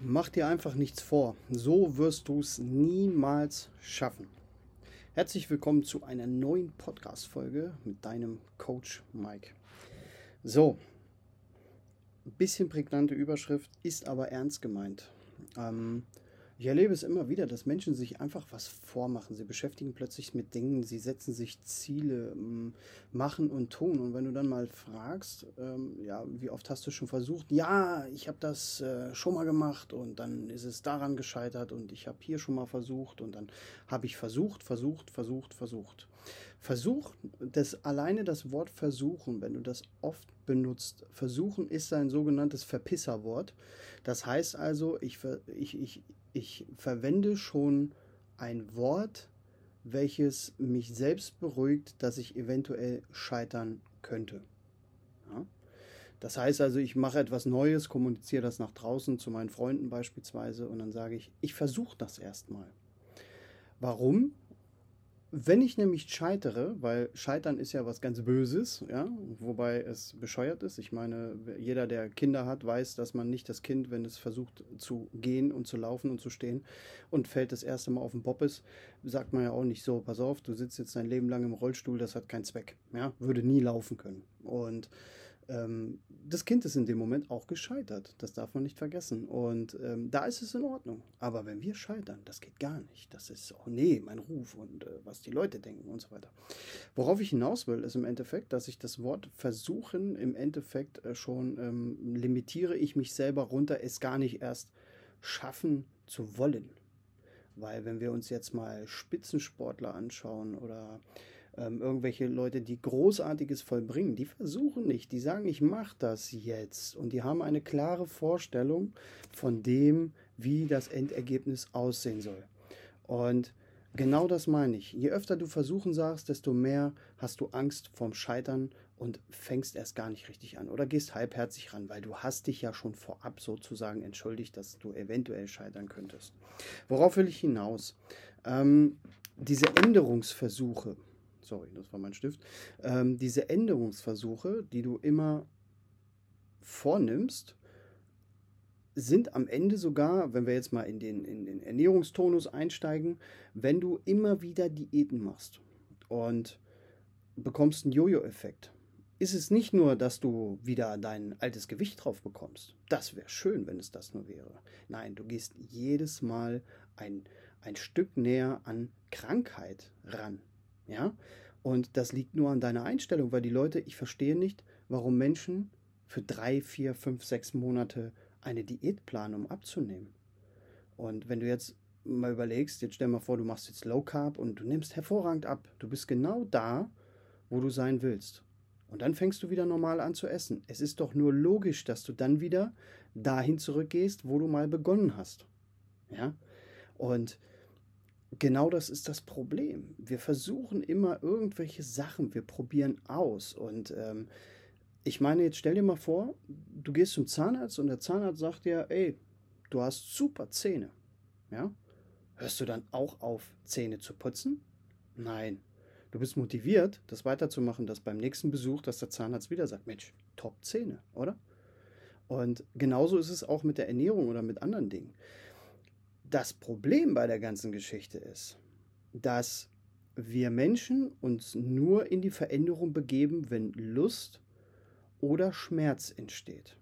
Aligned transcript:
Mach 0.00 0.28
dir 0.28 0.46
einfach 0.46 0.76
nichts 0.76 1.02
vor. 1.02 1.34
So 1.50 1.96
wirst 1.96 2.28
du 2.28 2.38
es 2.38 2.58
niemals 2.58 3.68
schaffen. 3.80 4.28
Herzlich 5.14 5.50
willkommen 5.50 5.82
zu 5.82 6.04
einer 6.04 6.28
neuen 6.28 6.70
Podcast-Folge 6.78 7.76
mit 7.84 8.04
deinem 8.04 8.38
Coach 8.58 9.02
Mike. 9.12 9.48
So, 10.44 10.78
ein 12.24 12.30
bisschen 12.30 12.68
prägnante 12.68 13.14
Überschrift, 13.14 13.72
ist 13.82 14.06
aber 14.06 14.28
ernst 14.28 14.62
gemeint. 14.62 15.10
Ähm, 15.56 16.04
ich 16.58 16.66
erlebe 16.66 16.92
es 16.92 17.04
immer 17.04 17.28
wieder, 17.28 17.46
dass 17.46 17.66
Menschen 17.66 17.94
sich 17.94 18.20
einfach 18.20 18.44
was 18.50 18.66
vormachen. 18.66 19.36
Sie 19.36 19.44
beschäftigen 19.44 19.94
plötzlich 19.94 20.34
mit 20.34 20.54
Dingen, 20.54 20.82
sie 20.82 20.98
setzen 20.98 21.32
sich 21.32 21.62
Ziele, 21.62 22.32
ähm, 22.32 22.74
machen 23.12 23.48
und 23.52 23.70
tun. 23.70 24.00
Und 24.00 24.12
wenn 24.12 24.24
du 24.24 24.32
dann 24.32 24.48
mal 24.48 24.66
fragst, 24.66 25.46
ähm, 25.56 25.96
ja, 26.02 26.24
wie 26.26 26.50
oft 26.50 26.68
hast 26.68 26.84
du 26.84 26.90
schon 26.90 27.06
versucht? 27.06 27.52
Ja, 27.52 28.08
ich 28.08 28.26
habe 28.26 28.38
das 28.40 28.80
äh, 28.80 29.14
schon 29.14 29.34
mal 29.34 29.44
gemacht 29.44 29.92
und 29.92 30.18
dann 30.18 30.50
ist 30.50 30.64
es 30.64 30.82
daran 30.82 31.14
gescheitert 31.14 31.70
und 31.70 31.92
ich 31.92 32.08
habe 32.08 32.18
hier 32.20 32.40
schon 32.40 32.56
mal 32.56 32.66
versucht 32.66 33.20
und 33.20 33.36
dann 33.36 33.46
habe 33.86 34.06
ich 34.06 34.16
versucht, 34.16 34.64
versucht, 34.64 35.12
versucht, 35.12 35.54
versucht. 35.54 36.08
Versuch, 36.58 37.14
das 37.38 37.84
alleine 37.84 38.24
das 38.24 38.50
Wort 38.50 38.70
versuchen, 38.70 39.40
wenn 39.40 39.54
du 39.54 39.60
das 39.60 39.82
oft 40.00 40.26
benutzt, 40.48 41.04
versuchen 41.12 41.68
ist 41.68 41.92
ein 41.92 42.08
sogenanntes 42.08 42.64
Verpisserwort. 42.64 43.54
Das 44.02 44.24
heißt 44.24 44.56
also, 44.56 44.98
ich, 45.02 45.18
ich, 45.54 45.78
ich, 45.78 46.02
ich 46.32 46.66
verwende 46.76 47.36
schon 47.36 47.92
ein 48.38 48.74
Wort, 48.74 49.28
welches 49.84 50.54
mich 50.56 50.94
selbst 50.94 51.38
beruhigt, 51.38 52.02
dass 52.02 52.16
ich 52.16 52.34
eventuell 52.34 53.02
scheitern 53.12 53.82
könnte. 54.00 54.40
Ja? 55.30 55.46
Das 56.18 56.38
heißt 56.38 56.62
also, 56.62 56.78
ich 56.78 56.96
mache 56.96 57.20
etwas 57.20 57.44
Neues, 57.44 57.90
kommuniziere 57.90 58.42
das 58.42 58.58
nach 58.58 58.72
draußen 58.72 59.18
zu 59.18 59.30
meinen 59.30 59.50
Freunden 59.50 59.90
beispielsweise 59.90 60.66
und 60.66 60.78
dann 60.78 60.92
sage 60.92 61.14
ich, 61.14 61.30
ich 61.42 61.52
versuche 61.52 61.96
das 61.98 62.18
erstmal. 62.18 62.72
Warum? 63.80 64.32
Wenn 65.30 65.60
ich 65.60 65.76
nämlich 65.76 66.08
scheitere, 66.08 66.74
weil 66.80 67.10
Scheitern 67.12 67.58
ist 67.58 67.74
ja 67.74 67.84
was 67.84 68.00
ganz 68.00 68.22
Böses, 68.22 68.82
ja, 68.88 69.10
wobei 69.38 69.82
es 69.82 70.14
bescheuert 70.18 70.62
ist. 70.62 70.78
Ich 70.78 70.90
meine, 70.90 71.38
jeder, 71.58 71.86
der 71.86 72.08
Kinder 72.08 72.46
hat, 72.46 72.64
weiß, 72.64 72.94
dass 72.94 73.12
man 73.12 73.28
nicht 73.28 73.46
das 73.50 73.60
Kind, 73.60 73.90
wenn 73.90 74.06
es 74.06 74.16
versucht 74.16 74.64
zu 74.78 75.10
gehen 75.12 75.52
und 75.52 75.66
zu 75.66 75.76
laufen 75.76 76.10
und 76.10 76.18
zu 76.18 76.30
stehen 76.30 76.64
und 77.10 77.28
fällt 77.28 77.52
das 77.52 77.62
erste 77.62 77.90
Mal 77.90 78.00
auf 78.00 78.12
den 78.12 78.22
Boppes, 78.22 78.62
sagt 79.04 79.34
man 79.34 79.42
ja 79.42 79.50
auch 79.50 79.64
nicht 79.64 79.82
so, 79.82 80.00
pass 80.00 80.18
auf, 80.18 80.40
du 80.40 80.54
sitzt 80.54 80.78
jetzt 80.78 80.96
dein 80.96 81.04
Leben 81.04 81.28
lang 81.28 81.44
im 81.44 81.52
Rollstuhl, 81.52 81.98
das 81.98 82.14
hat 82.14 82.30
keinen 82.30 82.44
Zweck, 82.44 82.76
ja, 82.94 83.12
würde 83.18 83.42
nie 83.42 83.60
laufen 83.60 83.98
können. 83.98 84.24
Und 84.42 84.88
ähm, 85.48 86.00
das 86.26 86.44
Kind 86.44 86.64
ist 86.64 86.76
in 86.76 86.84
dem 86.84 86.98
Moment 86.98 87.30
auch 87.30 87.46
gescheitert. 87.46 88.14
Das 88.18 88.34
darf 88.34 88.52
man 88.54 88.62
nicht 88.62 88.76
vergessen. 88.76 89.24
Und 89.24 89.76
ähm, 89.82 90.10
da 90.10 90.26
ist 90.26 90.42
es 90.42 90.54
in 90.54 90.64
Ordnung. 90.64 91.02
Aber 91.20 91.46
wenn 91.46 91.62
wir 91.62 91.74
scheitern, 91.74 92.20
das 92.24 92.40
geht 92.40 92.60
gar 92.60 92.80
nicht. 92.80 93.12
Das 93.14 93.30
ist, 93.30 93.54
oh 93.54 93.70
nee, 93.70 94.00
mein 94.04 94.18
Ruf 94.18 94.54
und 94.54 94.84
äh, 94.84 94.90
was 95.04 95.22
die 95.22 95.30
Leute 95.30 95.58
denken 95.58 95.88
und 95.88 96.00
so 96.00 96.10
weiter. 96.10 96.30
Worauf 96.94 97.20
ich 97.20 97.30
hinaus 97.30 97.66
will, 97.66 97.82
ist 97.82 97.94
im 97.94 98.04
Endeffekt, 98.04 98.52
dass 98.52 98.68
ich 98.68 98.78
das 98.78 99.02
Wort 99.02 99.30
versuchen 99.32 100.16
im 100.16 100.34
Endeffekt 100.34 101.04
äh, 101.04 101.14
schon 101.14 101.58
ähm, 101.58 102.14
limitiere 102.14 102.76
ich 102.76 102.94
mich 102.94 103.14
selber 103.14 103.44
runter, 103.44 103.82
es 103.82 104.00
gar 104.00 104.18
nicht 104.18 104.42
erst 104.42 104.70
schaffen 105.20 105.86
zu 106.06 106.36
wollen. 106.36 106.70
Weil 107.56 107.84
wenn 107.84 108.00
wir 108.00 108.12
uns 108.12 108.28
jetzt 108.28 108.54
mal 108.54 108.86
Spitzensportler 108.86 109.94
anschauen 109.94 110.54
oder 110.54 111.00
ähm, 111.58 111.80
irgendwelche 111.80 112.26
Leute, 112.26 112.60
die 112.60 112.80
Großartiges 112.80 113.62
vollbringen, 113.62 114.16
die 114.16 114.26
versuchen 114.26 114.86
nicht, 114.86 115.12
die 115.12 115.20
sagen, 115.20 115.46
ich 115.46 115.60
mache 115.60 115.96
das 115.98 116.30
jetzt. 116.32 116.96
Und 116.96 117.12
die 117.12 117.22
haben 117.22 117.42
eine 117.42 117.60
klare 117.60 118.06
Vorstellung 118.06 118.92
von 119.32 119.62
dem, 119.62 120.12
wie 120.36 120.66
das 120.66 120.88
Endergebnis 120.88 121.68
aussehen 121.72 122.20
soll. 122.20 122.44
Und 123.06 123.52
genau 123.94 124.28
das 124.28 124.46
meine 124.46 124.76
ich. 124.76 124.92
Je 124.92 125.10
öfter 125.10 125.36
du 125.36 125.46
versuchen 125.46 125.92
sagst, 125.92 126.28
desto 126.28 126.52
mehr 126.52 126.92
hast 127.16 127.40
du 127.40 127.46
Angst 127.48 127.90
vorm 127.92 128.14
Scheitern 128.14 128.70
und 128.96 129.20
fängst 129.30 129.76
erst 129.76 129.94
gar 129.94 130.10
nicht 130.10 130.28
richtig 130.28 130.58
an 130.58 130.68
oder 130.68 130.86
gehst 130.86 131.14
halbherzig 131.14 131.72
ran, 131.72 131.88
weil 131.88 132.00
du 132.00 132.16
hast 132.16 132.46
dich 132.46 132.62
ja 132.62 132.74
schon 132.74 132.94
vorab 132.94 133.40
sozusagen 133.40 134.02
entschuldigt, 134.02 134.56
dass 134.56 134.78
du 134.78 134.92
eventuell 134.92 135.48
scheitern 135.48 135.88
könntest. 135.88 136.32
Worauf 136.88 137.16
will 137.16 137.28
ich 137.28 137.38
hinaus? 137.38 137.96
Ähm, 138.44 138.98
diese 139.36 139.66
Änderungsversuche, 139.76 140.96
sorry, 141.48 141.68
das 141.74 141.92
war 141.92 141.98
mein 141.98 142.14
Stift, 142.14 142.40
ähm, 142.82 143.16
diese 143.16 143.48
Änderungsversuche, 143.48 144.64
die 144.72 144.82
du 144.82 144.98
immer 144.98 145.46
vornimmst, 146.60 147.56
sind 148.94 149.34
am 149.34 149.46
Ende 149.46 149.78
sogar, 149.78 150.34
wenn 150.34 150.46
wir 150.46 150.54
jetzt 150.54 150.72
mal 150.72 150.82
in 150.82 150.98
den, 150.98 151.24
in 151.24 151.44
den 151.46 151.62
Ernährungstonus 151.62 152.48
einsteigen, 152.48 153.18
wenn 153.54 153.80
du 153.80 154.00
immer 154.04 154.42
wieder 154.42 154.68
Diäten 154.68 155.22
machst 155.22 155.60
und 156.08 156.58
bekommst 157.36 157.84
einen 157.84 157.92
Jojo-Effekt. 157.92 158.72
Ist 159.20 159.34
es 159.34 159.50
nicht 159.50 159.72
nur, 159.72 159.96
dass 159.96 160.20
du 160.20 160.58
wieder 160.62 160.96
dein 160.96 161.40
altes 161.40 161.68
Gewicht 161.68 162.04
drauf 162.04 162.22
bekommst. 162.22 162.76
Das 162.88 163.16
wäre 163.16 163.28
schön, 163.28 163.66
wenn 163.66 163.78
es 163.78 163.90
das 163.90 164.14
nur 164.14 164.28
wäre. 164.28 164.62
Nein, 164.88 165.14
du 165.14 165.24
gehst 165.24 165.54
jedes 165.56 166.22
Mal 166.22 166.62
ein, 166.96 167.24
ein 167.60 167.76
Stück 167.76 168.16
näher 168.16 168.60
an 168.64 168.90
Krankheit 169.10 169.90
ran. 170.04 170.40
Ja? 170.88 171.14
Und 171.62 171.96
das 171.96 172.12
liegt 172.12 172.34
nur 172.34 172.50
an 172.50 172.60
deiner 172.60 172.84
Einstellung, 172.84 173.30
weil 173.30 173.42
die 173.42 173.48
Leute, 173.50 173.80
ich 173.80 173.96
verstehe 173.96 174.36
nicht, 174.36 174.64
warum 174.88 175.16
Menschen 175.16 175.70
für 176.06 176.22
drei, 176.22 176.60
vier, 176.60 176.94
fünf, 176.94 177.24
sechs 177.24 177.54
Monate 177.54 178.12
eine 178.40 178.64
Diät 178.64 179.04
planen, 179.06 179.34
um 179.34 179.46
abzunehmen. 179.46 180.14
Und 180.96 181.28
wenn 181.28 181.40
du 181.40 181.46
jetzt 181.46 181.76
mal 182.04 182.32
überlegst, 182.32 182.80
jetzt 182.82 182.94
stell 182.94 183.08
mal 183.08 183.20
vor, 183.20 183.36
du 183.36 183.44
machst 183.44 183.68
jetzt 183.68 183.84
Low 183.84 184.02
Carb 184.02 184.38
und 184.38 184.56
du 184.56 184.64
nimmst 184.64 184.96
hervorragend 184.96 185.46
ab. 185.46 185.68
Du 185.78 185.88
bist 185.88 186.08
genau 186.08 186.44
da, 186.44 186.90
wo 187.50 187.60
du 187.60 187.68
sein 187.70 188.02
willst. 188.02 188.42
Und 188.88 189.02
dann 189.02 189.14
fängst 189.14 189.42
du 189.42 189.50
wieder 189.50 189.66
normal 189.66 190.00
an 190.00 190.14
zu 190.14 190.26
essen. 190.26 190.62
Es 190.66 190.80
ist 190.80 191.00
doch 191.00 191.14
nur 191.14 191.32
logisch, 191.32 191.84
dass 191.84 192.02
du 192.04 192.12
dann 192.12 192.40
wieder 192.40 192.72
dahin 193.14 193.58
zurückgehst, 193.58 194.26
wo 194.26 194.38
du 194.38 194.46
mal 194.46 194.66
begonnen 194.66 195.16
hast. 195.16 195.46
Ja? 196.10 196.34
Und 196.96 197.38
genau 198.36 198.70
das 198.70 198.90
ist 198.90 199.08
das 199.08 199.20
Problem. 199.20 199.94
Wir 199.98 200.18
versuchen 200.18 200.82
immer 200.82 201.22
irgendwelche 201.22 201.82
Sachen, 201.82 202.34
wir 202.34 202.42
probieren 202.42 203.00
aus. 203.08 203.54
Und 203.54 203.94
ähm, 203.96 204.28
ich 205.04 205.20
meine, 205.20 205.44
jetzt 205.44 205.56
stell 205.56 205.74
dir 205.74 205.82
mal 205.82 205.96
vor, 205.96 206.34
du 206.48 206.92
gehst 206.92 207.12
zum 207.12 207.26
Zahnarzt 207.26 207.78
und 207.78 207.86
der 207.86 208.00
Zahnarzt 208.00 208.40
sagt 208.40 208.64
dir, 208.64 208.86
ey, 208.90 209.18
du 209.70 209.80
hast 209.80 210.14
super 210.14 210.50
Zähne. 210.50 210.90
Ja? 211.50 211.72
Hörst 212.36 212.60
du 212.60 212.64
dann 212.64 212.84
auch 212.90 213.20
auf, 213.20 213.54
Zähne 213.64 213.98
zu 213.98 214.14
putzen? 214.14 214.60
Nein. 215.16 215.60
Du 216.10 216.18
bist 216.18 216.36
motiviert, 216.36 217.02
das 217.06 217.24
weiterzumachen, 217.24 217.86
dass 217.86 218.00
beim 218.00 218.16
nächsten 218.16 218.50
Besuch, 218.50 218.80
dass 218.80 218.98
der 218.98 219.10
Zahnarzt 219.10 219.50
wieder 219.50 219.66
sagt, 219.66 219.86
Mensch, 219.86 220.14
top 220.36 220.54
Zähne, 220.62 221.02
oder? 221.12 221.38
Und 222.28 222.64
genauso 222.74 223.18
ist 223.18 223.30
es 223.30 223.44
auch 223.44 223.62
mit 223.62 223.78
der 223.78 223.88
Ernährung 223.88 224.28
oder 224.28 224.42
mit 224.42 224.62
anderen 224.62 224.88
Dingen. 224.88 225.12
Das 226.30 226.52
Problem 226.52 227.14
bei 227.14 227.26
der 227.26 227.38
ganzen 227.38 227.72
Geschichte 227.72 228.18
ist, 228.18 228.58
dass 229.12 229.68
wir 230.14 230.50
Menschen 230.50 231.12
uns 231.20 231.54
nur 231.54 232.10
in 232.10 232.20
die 232.20 232.30
Veränderung 232.30 232.92
begeben, 232.92 233.50
wenn 233.50 233.72
Lust 233.72 234.40
oder 235.20 235.52
Schmerz 235.52 236.12
entsteht. 236.16 236.76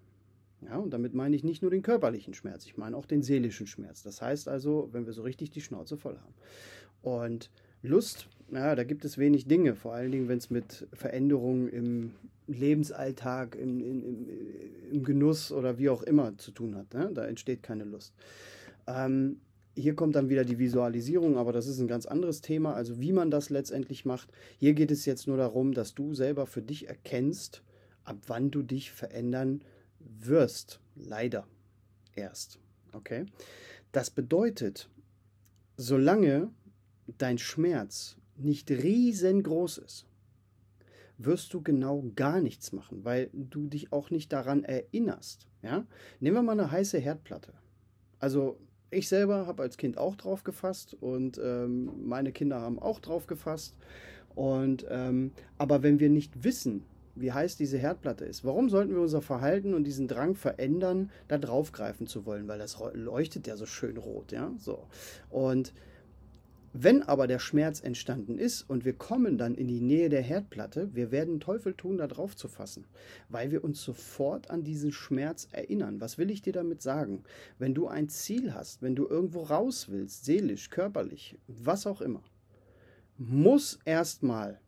Ja, 0.61 0.77
und 0.77 0.91
damit 0.91 1.13
meine 1.13 1.35
ich 1.35 1.43
nicht 1.43 1.61
nur 1.61 1.69
den 1.69 1.83
körperlichen 1.83 2.33
Schmerz, 2.33 2.65
ich 2.65 2.77
meine 2.77 2.97
auch 2.97 3.05
den 3.05 3.21
seelischen 3.21 3.67
Schmerz. 3.67 4.01
Das 4.01 4.21
heißt 4.21 4.47
also, 4.47 4.89
wenn 4.91 5.05
wir 5.05 5.13
so 5.13 5.21
richtig 5.21 5.51
die 5.51 5.61
Schnauze 5.61 5.97
voll 5.97 6.17
haben. 6.17 6.33
Und 7.03 7.51
Lust, 7.83 8.27
ja, 8.51 8.75
da 8.75 8.83
gibt 8.83 9.05
es 9.05 9.19
wenig 9.19 9.47
Dinge, 9.47 9.75
vor 9.75 9.93
allen 9.93 10.11
Dingen, 10.11 10.27
wenn 10.27 10.39
es 10.39 10.49
mit 10.49 10.87
Veränderungen 10.93 11.69
im 11.69 12.13
Lebensalltag, 12.47 13.55
im, 13.55 13.81
im, 13.81 14.27
im, 14.91 15.03
Genuss 15.03 15.51
oder 15.51 15.77
wie 15.77 15.89
auch 15.89 16.01
immer 16.01 16.37
zu 16.37 16.51
tun 16.51 16.75
hat. 16.75 16.93
Ne? 16.93 17.11
Da 17.13 17.25
entsteht 17.25 17.61
keine 17.61 17.83
Lust. 17.83 18.13
Ähm, 18.87 19.41
hier 19.77 19.95
kommt 19.95 20.15
dann 20.15 20.29
wieder 20.29 20.43
die 20.43 20.57
Visualisierung, 20.57 21.37
aber 21.37 21.53
das 21.53 21.67
ist 21.67 21.79
ein 21.79 21.87
ganz 21.87 22.05
anderes 22.05 22.41
Thema, 22.41 22.73
also 22.73 22.99
wie 22.99 23.11
man 23.11 23.29
das 23.29 23.49
letztendlich 23.49 24.05
macht. 24.05 24.29
Hier 24.57 24.73
geht 24.73 24.91
es 24.91 25.05
jetzt 25.05 25.27
nur 25.27 25.37
darum, 25.37 25.73
dass 25.73 25.93
du 25.93 26.13
selber 26.13 26.47
für 26.47 26.61
dich 26.61 26.87
erkennst, 26.87 27.63
ab 28.03 28.17
wann 28.27 28.49
du 28.49 28.63
dich 28.63 28.91
verändern 28.91 29.61
wirst. 29.99 30.81
Leider 30.95 31.47
erst. 32.15 32.59
Okay? 32.91 33.27
Das 33.91 34.09
bedeutet, 34.09 34.89
solange 35.75 36.49
dein 37.19 37.37
Schmerz 37.37 38.17
nicht 38.35 38.71
riesengroß 38.71 39.77
ist, 39.77 40.07
wirst 41.19 41.53
du 41.53 41.61
genau 41.61 42.03
gar 42.15 42.41
nichts 42.41 42.71
machen, 42.71 43.03
weil 43.03 43.29
du 43.33 43.67
dich 43.67 43.91
auch 43.93 44.09
nicht 44.09 44.33
daran 44.33 44.63
erinnerst. 44.63 45.47
Ja? 45.61 45.85
Nehmen 46.19 46.37
wir 46.37 46.43
mal 46.43 46.59
eine 46.59 46.71
heiße 46.71 46.97
Herdplatte. 46.97 47.53
Also 48.19 48.59
ich 48.89 49.07
selber 49.07 49.47
habe 49.47 49.63
als 49.63 49.77
Kind 49.77 49.97
auch 49.97 50.15
drauf 50.15 50.43
gefasst 50.43 50.95
und 50.99 51.39
ähm, 51.43 51.91
meine 52.07 52.31
Kinder 52.31 52.61
haben 52.61 52.79
auch 52.79 52.99
drauf 52.99 53.27
gefasst. 53.27 53.75
Und 54.35 54.85
ähm, 54.89 55.31
aber 55.57 55.83
wenn 55.83 55.99
wir 55.99 56.09
nicht 56.09 56.43
wissen, 56.43 56.83
wie 57.19 57.31
heiß 57.31 57.57
diese 57.57 57.77
Herdplatte 57.77 58.25
ist. 58.25 58.45
Warum 58.45 58.69
sollten 58.69 58.93
wir 58.93 59.01
unser 59.01 59.21
Verhalten 59.21 59.73
und 59.73 59.85
diesen 59.85 60.07
Drang 60.07 60.35
verändern, 60.35 61.09
da 61.27 61.37
draufgreifen 61.37 62.07
zu 62.07 62.25
wollen? 62.25 62.47
Weil 62.47 62.59
das 62.59 62.77
leuchtet 62.93 63.47
ja 63.47 63.55
so 63.55 63.65
schön 63.65 63.97
rot, 63.97 64.31
ja. 64.31 64.51
So. 64.59 64.85
Und 65.29 65.73
wenn 66.83 67.01
aber 67.01 67.27
der 67.27 67.39
Schmerz 67.39 67.79
entstanden 67.81 68.37
ist 68.37 68.61
und 68.61 68.85
wir 68.85 68.93
kommen 68.93 69.37
dann 69.37 69.55
in 69.55 69.67
die 69.67 69.81
Nähe 69.81 70.09
der 70.09 70.21
Herdplatte, 70.21 70.93
wir 70.93 71.11
werden 71.11 71.39
Teufel 71.39 71.73
tun, 71.73 71.97
da 71.97 72.07
drauf 72.07 72.35
zu 72.35 72.47
fassen, 72.47 72.85
weil 73.29 73.51
wir 73.51 73.63
uns 73.63 73.81
sofort 73.81 74.51
an 74.51 74.63
diesen 74.63 74.91
Schmerz 74.91 75.47
erinnern. 75.51 76.01
Was 76.01 76.17
will 76.17 76.29
ich 76.29 76.41
dir 76.41 76.53
damit 76.53 76.81
sagen? 76.81 77.23
Wenn 77.57 77.73
du 77.73 77.87
ein 77.87 78.09
Ziel 78.09 78.53
hast, 78.53 78.81
wenn 78.83 78.95
du 78.95 79.07
irgendwo 79.07 79.41
raus 79.41 79.87
willst, 79.89 80.25
seelisch, 80.25 80.69
körperlich, 80.69 81.39
was 81.47 81.87
auch 81.87 82.01
immer, 82.01 82.23
muss 83.17 83.79
erstmal 83.85 84.59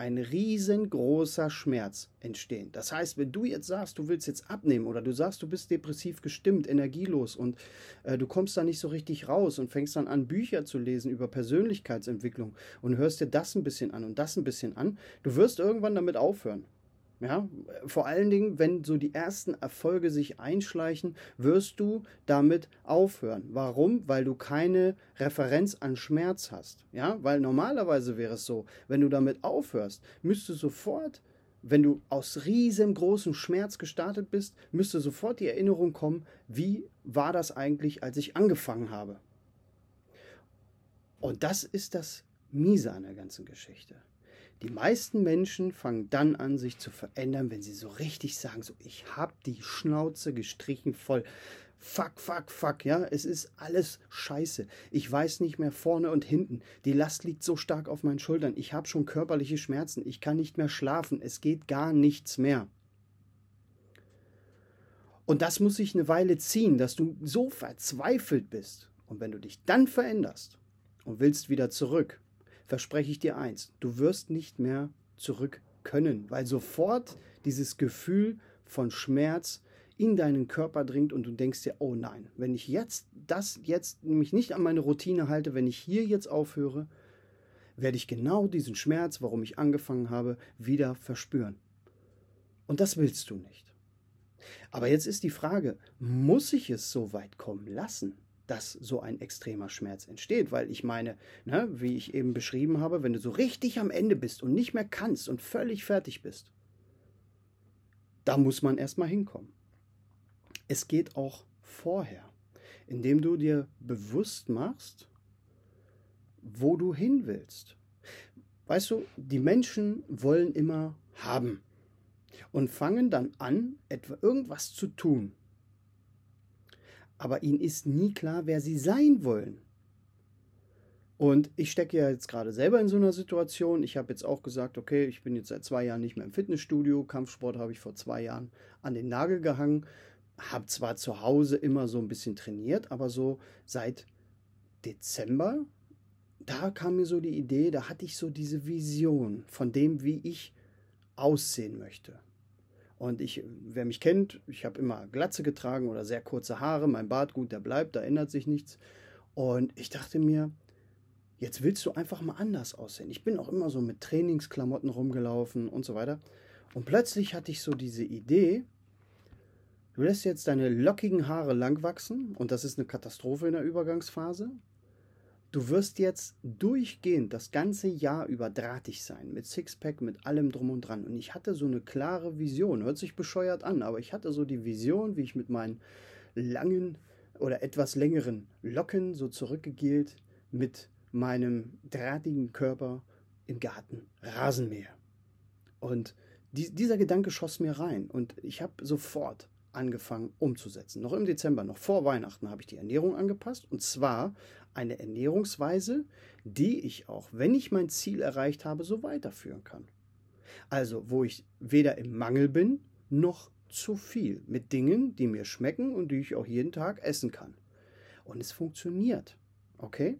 ein 0.00 0.16
riesengroßer 0.16 1.50
Schmerz 1.50 2.08
entstehen. 2.20 2.72
Das 2.72 2.90
heißt, 2.90 3.18
wenn 3.18 3.32
du 3.32 3.44
jetzt 3.44 3.66
sagst, 3.66 3.98
du 3.98 4.08
willst 4.08 4.26
jetzt 4.26 4.50
abnehmen 4.50 4.86
oder 4.86 5.02
du 5.02 5.12
sagst, 5.12 5.42
du 5.42 5.46
bist 5.46 5.70
depressiv 5.70 6.22
gestimmt, 6.22 6.66
energielos 6.66 7.36
und 7.36 7.58
äh, 8.04 8.16
du 8.16 8.26
kommst 8.26 8.56
da 8.56 8.64
nicht 8.64 8.78
so 8.78 8.88
richtig 8.88 9.28
raus 9.28 9.58
und 9.58 9.68
fängst 9.68 9.96
dann 9.96 10.08
an, 10.08 10.26
Bücher 10.26 10.64
zu 10.64 10.78
lesen 10.78 11.10
über 11.10 11.28
Persönlichkeitsentwicklung 11.28 12.54
und 12.80 12.96
hörst 12.96 13.20
dir 13.20 13.26
das 13.26 13.54
ein 13.54 13.62
bisschen 13.62 13.90
an 13.90 14.04
und 14.04 14.18
das 14.18 14.38
ein 14.38 14.44
bisschen 14.44 14.74
an, 14.74 14.96
du 15.22 15.36
wirst 15.36 15.60
irgendwann 15.60 15.94
damit 15.94 16.16
aufhören. 16.16 16.64
Ja, 17.20 17.46
vor 17.84 18.06
allen 18.06 18.30
Dingen, 18.30 18.58
wenn 18.58 18.82
so 18.82 18.96
die 18.96 19.12
ersten 19.12 19.52
Erfolge 19.52 20.10
sich 20.10 20.40
einschleichen, 20.40 21.16
wirst 21.36 21.78
du 21.78 22.02
damit 22.24 22.70
aufhören. 22.82 23.44
Warum? 23.52 24.08
Weil 24.08 24.24
du 24.24 24.34
keine 24.34 24.96
Referenz 25.16 25.76
an 25.80 25.96
Schmerz 25.96 26.50
hast. 26.50 26.86
Ja, 26.92 27.18
weil 27.20 27.40
normalerweise 27.40 28.16
wäre 28.16 28.34
es 28.34 28.46
so, 28.46 28.64
wenn 28.88 29.02
du 29.02 29.10
damit 29.10 29.44
aufhörst, 29.44 30.02
müsste 30.22 30.54
sofort, 30.54 31.20
wenn 31.60 31.82
du 31.82 32.00
aus 32.08 32.46
riesengroßem 32.46 33.34
Schmerz 33.34 33.76
gestartet 33.76 34.30
bist, 34.30 34.54
müsste 34.72 34.98
sofort 35.00 35.40
die 35.40 35.48
Erinnerung 35.48 35.92
kommen, 35.92 36.24
wie 36.48 36.88
war 37.04 37.34
das 37.34 37.54
eigentlich, 37.54 38.02
als 38.02 38.16
ich 38.16 38.34
angefangen 38.34 38.90
habe. 38.90 39.20
Und 41.20 41.42
das 41.42 41.64
ist 41.64 41.94
das 41.94 42.24
Miese 42.50 42.92
an 42.92 43.02
der 43.02 43.14
ganzen 43.14 43.44
Geschichte. 43.44 43.96
Die 44.62 44.70
meisten 44.70 45.22
Menschen 45.22 45.72
fangen 45.72 46.10
dann 46.10 46.36
an, 46.36 46.58
sich 46.58 46.78
zu 46.78 46.90
verändern, 46.90 47.50
wenn 47.50 47.62
sie 47.62 47.72
so 47.72 47.88
richtig 47.88 48.36
sagen, 48.36 48.62
so 48.62 48.74
ich 48.78 49.16
habe 49.16 49.32
die 49.46 49.62
Schnauze 49.62 50.34
gestrichen 50.34 50.92
voll. 50.92 51.24
Fuck, 51.78 52.20
fuck, 52.20 52.50
fuck, 52.50 52.84
ja, 52.84 53.04
es 53.04 53.24
ist 53.24 53.52
alles 53.56 54.00
scheiße. 54.10 54.66
Ich 54.90 55.10
weiß 55.10 55.40
nicht 55.40 55.58
mehr 55.58 55.72
vorne 55.72 56.10
und 56.10 56.26
hinten. 56.26 56.60
Die 56.84 56.92
Last 56.92 57.24
liegt 57.24 57.42
so 57.42 57.56
stark 57.56 57.88
auf 57.88 58.02
meinen 58.02 58.18
Schultern. 58.18 58.52
Ich 58.54 58.74
habe 58.74 58.86
schon 58.86 59.06
körperliche 59.06 59.56
Schmerzen. 59.56 60.06
Ich 60.06 60.20
kann 60.20 60.36
nicht 60.36 60.58
mehr 60.58 60.68
schlafen. 60.68 61.22
Es 61.22 61.40
geht 61.40 61.66
gar 61.66 61.94
nichts 61.94 62.36
mehr. 62.36 62.68
Und 65.24 65.40
das 65.40 65.58
muss 65.58 65.76
sich 65.76 65.94
eine 65.94 66.06
Weile 66.06 66.36
ziehen, 66.36 66.76
dass 66.76 66.96
du 66.96 67.16
so 67.22 67.48
verzweifelt 67.48 68.50
bist. 68.50 68.90
Und 69.06 69.20
wenn 69.20 69.32
du 69.32 69.38
dich 69.38 69.64
dann 69.64 69.86
veränderst 69.86 70.58
und 71.04 71.18
willst 71.18 71.48
wieder 71.48 71.70
zurück, 71.70 72.20
verspreche 72.70 73.10
ich 73.10 73.18
dir 73.18 73.36
eins, 73.36 73.72
du 73.80 73.98
wirst 73.98 74.30
nicht 74.30 74.60
mehr 74.60 74.90
zurück 75.16 75.60
können, 75.82 76.30
weil 76.30 76.46
sofort 76.46 77.18
dieses 77.44 77.78
Gefühl 77.78 78.38
von 78.64 78.92
Schmerz 78.92 79.60
in 79.96 80.14
deinen 80.14 80.46
Körper 80.46 80.84
dringt 80.84 81.12
und 81.12 81.24
du 81.24 81.32
denkst 81.32 81.64
dir, 81.64 81.74
oh 81.80 81.96
nein, 81.96 82.28
wenn 82.36 82.54
ich 82.54 82.68
jetzt 82.68 83.08
das 83.26 83.58
jetzt 83.64 84.04
mich 84.04 84.32
nicht 84.32 84.54
an 84.54 84.62
meine 84.62 84.78
Routine 84.78 85.26
halte, 85.26 85.52
wenn 85.52 85.66
ich 85.66 85.78
hier 85.78 86.06
jetzt 86.06 86.28
aufhöre, 86.28 86.86
werde 87.76 87.96
ich 87.96 88.06
genau 88.06 88.46
diesen 88.46 88.76
Schmerz, 88.76 89.20
warum 89.20 89.42
ich 89.42 89.58
angefangen 89.58 90.08
habe, 90.08 90.38
wieder 90.56 90.94
verspüren. 90.94 91.56
Und 92.68 92.78
das 92.78 92.96
willst 92.96 93.30
du 93.30 93.34
nicht. 93.34 93.74
Aber 94.70 94.86
jetzt 94.86 95.08
ist 95.08 95.24
die 95.24 95.30
Frage, 95.30 95.76
muss 95.98 96.52
ich 96.52 96.70
es 96.70 96.92
so 96.92 97.12
weit 97.12 97.36
kommen 97.36 97.66
lassen? 97.66 98.16
Dass 98.50 98.72
so 98.72 99.00
ein 99.00 99.20
extremer 99.20 99.68
Schmerz 99.68 100.08
entsteht. 100.08 100.50
Weil 100.50 100.70
ich 100.72 100.82
meine, 100.82 101.16
ne, 101.44 101.68
wie 101.70 101.96
ich 101.96 102.14
eben 102.14 102.34
beschrieben 102.34 102.80
habe, 102.80 103.04
wenn 103.04 103.12
du 103.12 103.20
so 103.20 103.30
richtig 103.30 103.78
am 103.78 103.92
Ende 103.92 104.16
bist 104.16 104.42
und 104.42 104.52
nicht 104.52 104.74
mehr 104.74 104.84
kannst 104.84 105.28
und 105.28 105.40
völlig 105.40 105.84
fertig 105.84 106.20
bist, 106.22 106.50
da 108.24 108.36
muss 108.36 108.62
man 108.62 108.76
erstmal 108.76 109.06
hinkommen. 109.06 109.52
Es 110.66 110.88
geht 110.88 111.14
auch 111.14 111.44
vorher, 111.62 112.28
indem 112.88 113.22
du 113.22 113.36
dir 113.36 113.68
bewusst 113.78 114.48
machst, 114.48 115.08
wo 116.42 116.76
du 116.76 116.92
hin 116.92 117.26
willst. 117.26 117.76
Weißt 118.66 118.90
du, 118.90 119.04
die 119.16 119.38
Menschen 119.38 120.02
wollen 120.08 120.52
immer 120.54 120.96
haben 121.14 121.60
und 122.50 122.68
fangen 122.68 123.10
dann 123.10 123.32
an, 123.38 123.76
etwa 123.88 124.18
irgendwas 124.22 124.72
zu 124.72 124.88
tun, 124.88 125.32
aber 127.20 127.42
ihnen 127.42 127.60
ist 127.60 127.84
nie 127.84 128.14
klar, 128.14 128.46
wer 128.46 128.62
sie 128.62 128.78
sein 128.78 129.24
wollen. 129.24 129.58
Und 131.18 131.50
ich 131.56 131.70
stecke 131.70 131.98
ja 131.98 132.08
jetzt 132.08 132.28
gerade 132.28 132.50
selber 132.50 132.80
in 132.80 132.88
so 132.88 132.96
einer 132.96 133.12
Situation. 133.12 133.82
Ich 133.82 133.98
habe 133.98 134.10
jetzt 134.10 134.24
auch 134.24 134.42
gesagt, 134.42 134.78
okay, 134.78 135.04
ich 135.04 135.22
bin 135.22 135.36
jetzt 135.36 135.48
seit 135.48 135.62
zwei 135.62 135.84
Jahren 135.84 136.00
nicht 136.00 136.16
mehr 136.16 136.24
im 136.24 136.32
Fitnessstudio. 136.32 137.04
Kampfsport 137.04 137.58
habe 137.58 137.72
ich 137.72 137.78
vor 137.78 137.94
zwei 137.94 138.22
Jahren 138.22 138.50
an 138.80 138.94
den 138.94 139.08
Nagel 139.08 139.42
gehangen. 139.42 139.84
Habe 140.38 140.64
zwar 140.64 140.96
zu 140.96 141.20
Hause 141.20 141.58
immer 141.58 141.88
so 141.88 141.98
ein 141.98 142.08
bisschen 142.08 142.36
trainiert, 142.36 142.90
aber 142.90 143.10
so 143.10 143.38
seit 143.66 144.06
Dezember, 144.86 145.66
da 146.38 146.70
kam 146.70 146.96
mir 146.96 147.04
so 147.04 147.20
die 147.20 147.36
Idee, 147.36 147.70
da 147.70 147.90
hatte 147.90 148.06
ich 148.06 148.16
so 148.16 148.30
diese 148.30 148.64
Vision 148.64 149.44
von 149.46 149.72
dem, 149.72 150.02
wie 150.02 150.22
ich 150.24 150.54
aussehen 151.16 151.78
möchte. 151.78 152.18
Und 153.00 153.22
ich, 153.22 153.42
wer 153.72 153.86
mich 153.86 153.98
kennt, 153.98 154.42
ich 154.46 154.66
habe 154.66 154.78
immer 154.78 155.06
Glatze 155.10 155.42
getragen 155.42 155.88
oder 155.88 156.04
sehr 156.04 156.20
kurze 156.20 156.60
Haare. 156.60 156.86
Mein 156.86 157.08
Bart, 157.08 157.32
gut, 157.32 157.50
der 157.50 157.58
bleibt, 157.58 157.96
da 157.96 158.02
ändert 158.02 158.30
sich 158.30 158.46
nichts. 158.46 158.78
Und 159.32 159.72
ich 159.74 159.88
dachte 159.88 160.18
mir, 160.18 160.50
jetzt 161.38 161.62
willst 161.62 161.86
du 161.86 161.92
einfach 161.92 162.20
mal 162.20 162.34
anders 162.34 162.74
aussehen. 162.74 163.10
Ich 163.10 163.24
bin 163.24 163.38
auch 163.38 163.48
immer 163.48 163.70
so 163.70 163.80
mit 163.80 164.02
Trainingsklamotten 164.02 164.90
rumgelaufen 164.90 165.70
und 165.70 165.86
so 165.86 165.94
weiter. 165.94 166.20
Und 166.74 166.84
plötzlich 166.84 167.32
hatte 167.32 167.50
ich 167.50 167.62
so 167.62 167.72
diese 167.72 168.04
Idee, 168.04 168.64
du 169.94 170.02
lässt 170.02 170.26
jetzt 170.26 170.46
deine 170.46 170.68
lockigen 170.68 171.26
Haare 171.26 171.54
lang 171.54 171.82
wachsen 171.82 172.36
und 172.36 172.50
das 172.50 172.66
ist 172.66 172.78
eine 172.78 172.86
Katastrophe 172.86 173.46
in 173.46 173.54
der 173.54 173.62
Übergangsphase. 173.62 174.50
Du 175.52 175.68
wirst 175.68 175.98
jetzt 175.98 176.36
durchgehend 176.44 177.32
das 177.32 177.50
ganze 177.50 177.88
Jahr 177.88 178.26
über 178.26 178.50
drahtig 178.50 179.02
sein, 179.02 179.32
mit 179.32 179.46
Sixpack, 179.46 180.00
mit 180.00 180.24
allem 180.24 180.52
drum 180.52 180.70
und 180.70 180.82
dran. 180.82 181.04
Und 181.04 181.16
ich 181.16 181.34
hatte 181.34 181.54
so 181.54 181.66
eine 181.66 181.80
klare 181.80 182.38
Vision, 182.38 182.84
hört 182.84 182.98
sich 182.98 183.16
bescheuert 183.16 183.64
an, 183.64 183.82
aber 183.82 183.98
ich 183.98 184.12
hatte 184.12 184.32
so 184.32 184.44
die 184.44 184.64
Vision, 184.64 185.16
wie 185.16 185.22
ich 185.22 185.34
mit 185.34 185.50
meinen 185.50 185.80
langen 186.36 186.98
oder 187.40 187.64
etwas 187.64 187.96
längeren 187.96 188.46
Locken 188.62 189.14
so 189.14 189.26
zurückgegelt 189.26 190.14
mit 190.52 190.88
meinem 191.10 191.78
drahtigen 191.90 192.52
Körper 192.52 193.02
im 193.46 193.58
Garten 193.58 194.06
Rasenmäher. 194.22 194.94
Und 195.80 196.14
die, 196.52 196.72
dieser 196.72 196.96
Gedanke 196.96 197.32
schoss 197.32 197.58
mir 197.58 197.72
rein 197.72 198.06
und 198.06 198.34
ich 198.42 198.62
habe 198.62 198.84
sofort 198.84 199.48
angefangen 199.72 200.32
umzusetzen. 200.38 201.02
Noch 201.02 201.12
im 201.12 201.26
Dezember, 201.26 201.64
noch 201.64 201.78
vor 201.78 202.04
Weihnachten, 202.04 202.50
habe 202.50 202.62
ich 202.62 202.66
die 202.66 202.76
Ernährung 202.76 203.16
angepasst 203.16 203.66
und 203.70 203.82
zwar 203.82 204.34
eine 204.74 204.98
Ernährungsweise, 204.98 206.04
die 206.44 206.80
ich 206.80 207.08
auch, 207.08 207.28
wenn 207.32 207.54
ich 207.54 207.72
mein 207.72 207.88
Ziel 207.88 208.20
erreicht 208.20 208.64
habe, 208.64 208.84
so 208.84 209.02
weiterführen 209.02 209.64
kann. 209.64 209.88
Also, 210.68 211.10
wo 211.10 211.24
ich 211.24 211.44
weder 211.58 211.98
im 211.98 212.16
Mangel 212.16 212.48
bin, 212.48 212.80
noch 213.08 213.50
zu 213.68 213.96
viel 213.96 214.42
mit 214.46 214.72
Dingen, 214.72 215.14
die 215.16 215.26
mir 215.26 215.44
schmecken 215.44 215.94
und 215.94 216.08
die 216.08 216.20
ich 216.20 216.34
auch 216.34 216.46
jeden 216.46 216.72
Tag 216.72 217.02
essen 217.02 217.30
kann. 217.30 217.54
Und 218.24 218.40
es 218.40 218.52
funktioniert. 218.52 219.36
Okay? 219.78 220.18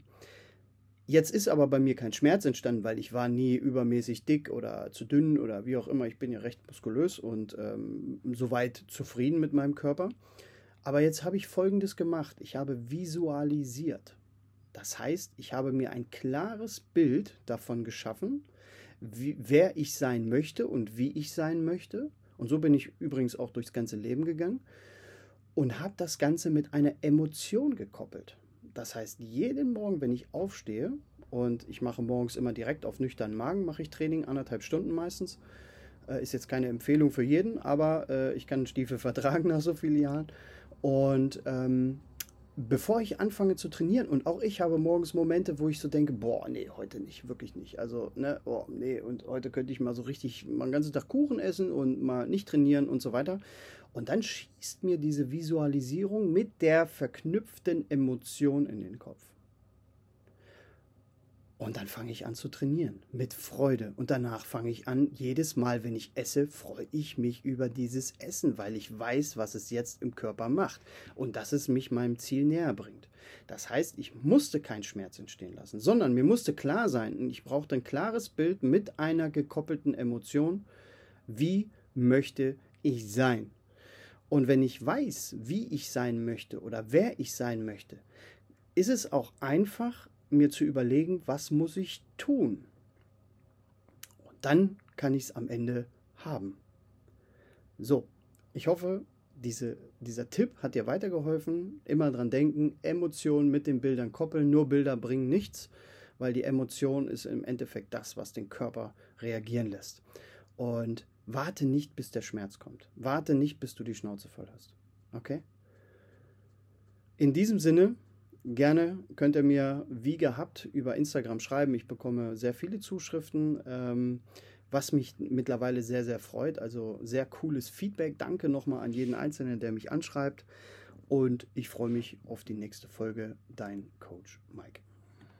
Jetzt 1.10 1.32
ist 1.32 1.48
aber 1.48 1.66
bei 1.66 1.80
mir 1.80 1.96
kein 1.96 2.12
Schmerz 2.12 2.44
entstanden, 2.44 2.84
weil 2.84 2.96
ich 3.00 3.12
war 3.12 3.28
nie 3.28 3.56
übermäßig 3.56 4.26
dick 4.26 4.48
oder 4.48 4.92
zu 4.92 5.04
dünn 5.04 5.40
oder 5.40 5.66
wie 5.66 5.76
auch 5.76 5.88
immer. 5.88 6.06
Ich 6.06 6.20
bin 6.20 6.30
ja 6.30 6.38
recht 6.38 6.64
muskulös 6.68 7.18
und 7.18 7.56
ähm, 7.58 8.20
soweit 8.30 8.84
zufrieden 8.86 9.40
mit 9.40 9.52
meinem 9.52 9.74
Körper. 9.74 10.10
Aber 10.84 11.00
jetzt 11.00 11.24
habe 11.24 11.36
ich 11.36 11.48
Folgendes 11.48 11.96
gemacht. 11.96 12.36
Ich 12.38 12.54
habe 12.54 12.92
visualisiert. 12.92 14.16
Das 14.72 15.00
heißt, 15.00 15.32
ich 15.36 15.52
habe 15.52 15.72
mir 15.72 15.90
ein 15.90 16.08
klares 16.12 16.78
Bild 16.78 17.34
davon 17.44 17.82
geschaffen, 17.82 18.44
wie, 19.00 19.36
wer 19.36 19.76
ich 19.76 19.94
sein 19.94 20.28
möchte 20.28 20.68
und 20.68 20.96
wie 20.96 21.10
ich 21.10 21.32
sein 21.32 21.64
möchte. 21.64 22.12
Und 22.38 22.46
so 22.46 22.60
bin 22.60 22.72
ich 22.72 22.92
übrigens 23.00 23.34
auch 23.34 23.50
durchs 23.50 23.72
ganze 23.72 23.96
Leben 23.96 24.24
gegangen 24.24 24.60
und 25.56 25.80
habe 25.80 25.94
das 25.96 26.18
Ganze 26.18 26.50
mit 26.50 26.72
einer 26.72 26.94
Emotion 27.02 27.74
gekoppelt. 27.74 28.36
Das 28.74 28.94
heißt, 28.94 29.20
jeden 29.20 29.72
Morgen, 29.72 30.00
wenn 30.00 30.12
ich 30.12 30.26
aufstehe, 30.32 30.92
und 31.30 31.68
ich 31.68 31.80
mache 31.80 32.02
morgens 32.02 32.36
immer 32.36 32.52
direkt 32.52 32.84
auf 32.84 32.98
nüchternen 32.98 33.36
Magen, 33.36 33.64
mache 33.64 33.82
ich 33.82 33.90
Training, 33.90 34.24
anderthalb 34.24 34.62
Stunden 34.62 34.90
meistens. 34.90 35.38
Äh, 36.08 36.22
ist 36.22 36.32
jetzt 36.32 36.48
keine 36.48 36.66
Empfehlung 36.66 37.10
für 37.10 37.22
jeden, 37.22 37.58
aber 37.58 38.06
äh, 38.10 38.34
ich 38.34 38.46
kann 38.46 38.66
Stiefel 38.66 38.98
vertragen 38.98 39.48
nach 39.48 39.60
so 39.60 39.74
vielen 39.74 40.00
Jahren. 40.00 40.26
Und 40.82 41.42
ähm, 41.46 42.00
bevor 42.68 43.00
ich 43.00 43.20
anfange 43.20 43.56
zu 43.56 43.68
trainieren, 43.68 44.08
und 44.08 44.26
auch 44.26 44.40
ich 44.40 44.60
habe 44.60 44.78
morgens 44.78 45.14
Momente, 45.14 45.58
wo 45.58 45.68
ich 45.68 45.80
so 45.80 45.88
denke, 45.88 46.12
boah, 46.12 46.48
nee, 46.48 46.68
heute 46.76 47.00
nicht, 47.00 47.28
wirklich 47.28 47.56
nicht. 47.56 47.78
Also, 47.78 48.12
ne, 48.14 48.40
oh, 48.44 48.64
nee, 48.68 49.00
und 49.00 49.26
heute 49.26 49.50
könnte 49.50 49.72
ich 49.72 49.80
mal 49.80 49.94
so 49.94 50.02
richtig 50.02 50.46
mal 50.46 50.66
den 50.66 50.72
ganzen 50.72 50.92
Tag 50.92 51.08
Kuchen 51.08 51.38
essen 51.38 51.72
und 51.72 52.02
mal 52.02 52.26
nicht 52.26 52.48
trainieren 52.48 52.88
und 52.88 53.02
so 53.02 53.12
weiter. 53.12 53.40
Und 53.92 54.08
dann 54.08 54.22
schießt 54.22 54.84
mir 54.84 54.98
diese 54.98 55.30
Visualisierung 55.30 56.32
mit 56.32 56.62
der 56.62 56.86
verknüpften 56.86 57.90
Emotion 57.90 58.66
in 58.66 58.82
den 58.82 58.98
Kopf. 58.98 59.20
Und 61.60 61.76
dann 61.76 61.88
fange 61.88 62.10
ich 62.10 62.24
an 62.24 62.34
zu 62.34 62.48
trainieren 62.48 63.02
mit 63.12 63.34
Freude. 63.34 63.92
Und 63.96 64.10
danach 64.10 64.46
fange 64.46 64.70
ich 64.70 64.88
an, 64.88 65.10
jedes 65.12 65.56
Mal, 65.56 65.84
wenn 65.84 65.94
ich 65.94 66.10
esse, 66.14 66.46
freue 66.46 66.86
ich 66.90 67.18
mich 67.18 67.44
über 67.44 67.68
dieses 67.68 68.14
Essen, 68.18 68.56
weil 68.56 68.76
ich 68.76 68.98
weiß, 68.98 69.36
was 69.36 69.54
es 69.54 69.68
jetzt 69.68 70.00
im 70.00 70.14
Körper 70.14 70.48
macht 70.48 70.80
und 71.14 71.36
dass 71.36 71.52
es 71.52 71.68
mich 71.68 71.90
meinem 71.90 72.18
Ziel 72.18 72.46
näher 72.46 72.72
bringt. 72.72 73.10
Das 73.46 73.68
heißt, 73.68 73.98
ich 73.98 74.14
musste 74.14 74.60
keinen 74.60 74.84
Schmerz 74.84 75.18
entstehen 75.18 75.52
lassen, 75.52 75.80
sondern 75.80 76.14
mir 76.14 76.24
musste 76.24 76.54
klar 76.54 76.88
sein, 76.88 77.28
ich 77.28 77.44
brauchte 77.44 77.74
ein 77.74 77.84
klares 77.84 78.30
Bild 78.30 78.62
mit 78.62 78.98
einer 78.98 79.28
gekoppelten 79.28 79.92
Emotion, 79.92 80.64
wie 81.26 81.68
möchte 81.94 82.56
ich 82.80 83.12
sein. 83.12 83.50
Und 84.30 84.48
wenn 84.48 84.62
ich 84.62 84.84
weiß, 84.84 85.36
wie 85.38 85.66
ich 85.66 85.90
sein 85.90 86.24
möchte 86.24 86.62
oder 86.62 86.90
wer 86.90 87.20
ich 87.20 87.34
sein 87.34 87.66
möchte, 87.66 87.98
ist 88.74 88.88
es 88.88 89.12
auch 89.12 89.34
einfach, 89.40 90.08
mir 90.30 90.50
zu 90.50 90.64
überlegen, 90.64 91.22
was 91.26 91.50
muss 91.50 91.76
ich 91.76 92.02
tun. 92.16 92.64
Und 94.24 94.36
dann 94.40 94.76
kann 94.96 95.14
ich 95.14 95.24
es 95.24 95.36
am 95.36 95.48
Ende 95.48 95.86
haben. 96.16 96.56
So, 97.78 98.06
ich 98.52 98.66
hoffe, 98.66 99.04
diese, 99.34 99.78
dieser 100.00 100.28
Tipp 100.28 100.58
hat 100.58 100.74
dir 100.74 100.86
weitergeholfen. 100.86 101.80
Immer 101.84 102.10
dran 102.10 102.30
denken, 102.30 102.78
Emotionen 102.82 103.50
mit 103.50 103.66
den 103.66 103.80
Bildern 103.80 104.12
koppeln. 104.12 104.50
Nur 104.50 104.68
Bilder 104.68 104.96
bringen 104.96 105.28
nichts, 105.28 105.70
weil 106.18 106.32
die 106.32 106.42
Emotion 106.42 107.08
ist 107.08 107.24
im 107.24 107.44
Endeffekt 107.44 107.94
das, 107.94 108.16
was 108.16 108.32
den 108.32 108.48
Körper 108.48 108.94
reagieren 109.20 109.70
lässt. 109.70 110.02
Und 110.56 111.06
warte 111.26 111.64
nicht, 111.64 111.96
bis 111.96 112.10
der 112.10 112.22
Schmerz 112.22 112.58
kommt. 112.58 112.88
Warte 112.96 113.34
nicht, 113.34 113.60
bis 113.60 113.74
du 113.74 113.84
die 113.84 113.94
Schnauze 113.94 114.28
voll 114.28 114.48
hast. 114.52 114.74
Okay? 115.12 115.42
In 117.16 117.32
diesem 117.32 117.58
Sinne 117.58 117.94
Gerne 118.44 118.98
könnt 119.16 119.36
ihr 119.36 119.42
mir 119.42 119.86
wie 119.90 120.16
gehabt 120.16 120.68
über 120.72 120.96
Instagram 120.96 121.40
schreiben. 121.40 121.74
Ich 121.74 121.86
bekomme 121.86 122.36
sehr 122.36 122.54
viele 122.54 122.80
Zuschriften, 122.80 123.60
ähm, 123.66 124.20
was 124.70 124.92
mich 124.92 125.14
mittlerweile 125.18 125.82
sehr, 125.82 126.04
sehr 126.04 126.18
freut. 126.18 126.58
Also 126.58 126.98
sehr 127.02 127.26
cooles 127.26 127.68
Feedback. 127.68 128.18
Danke 128.18 128.48
nochmal 128.48 128.82
an 128.82 128.92
jeden 128.92 129.14
Einzelnen, 129.14 129.60
der 129.60 129.72
mich 129.72 129.92
anschreibt. 129.92 130.46
Und 131.08 131.48
ich 131.54 131.68
freue 131.68 131.90
mich 131.90 132.18
auf 132.24 132.44
die 132.44 132.54
nächste 132.54 132.88
Folge. 132.88 133.36
Dein 133.48 133.90
Coach 133.98 134.40
Mike. 134.52 134.80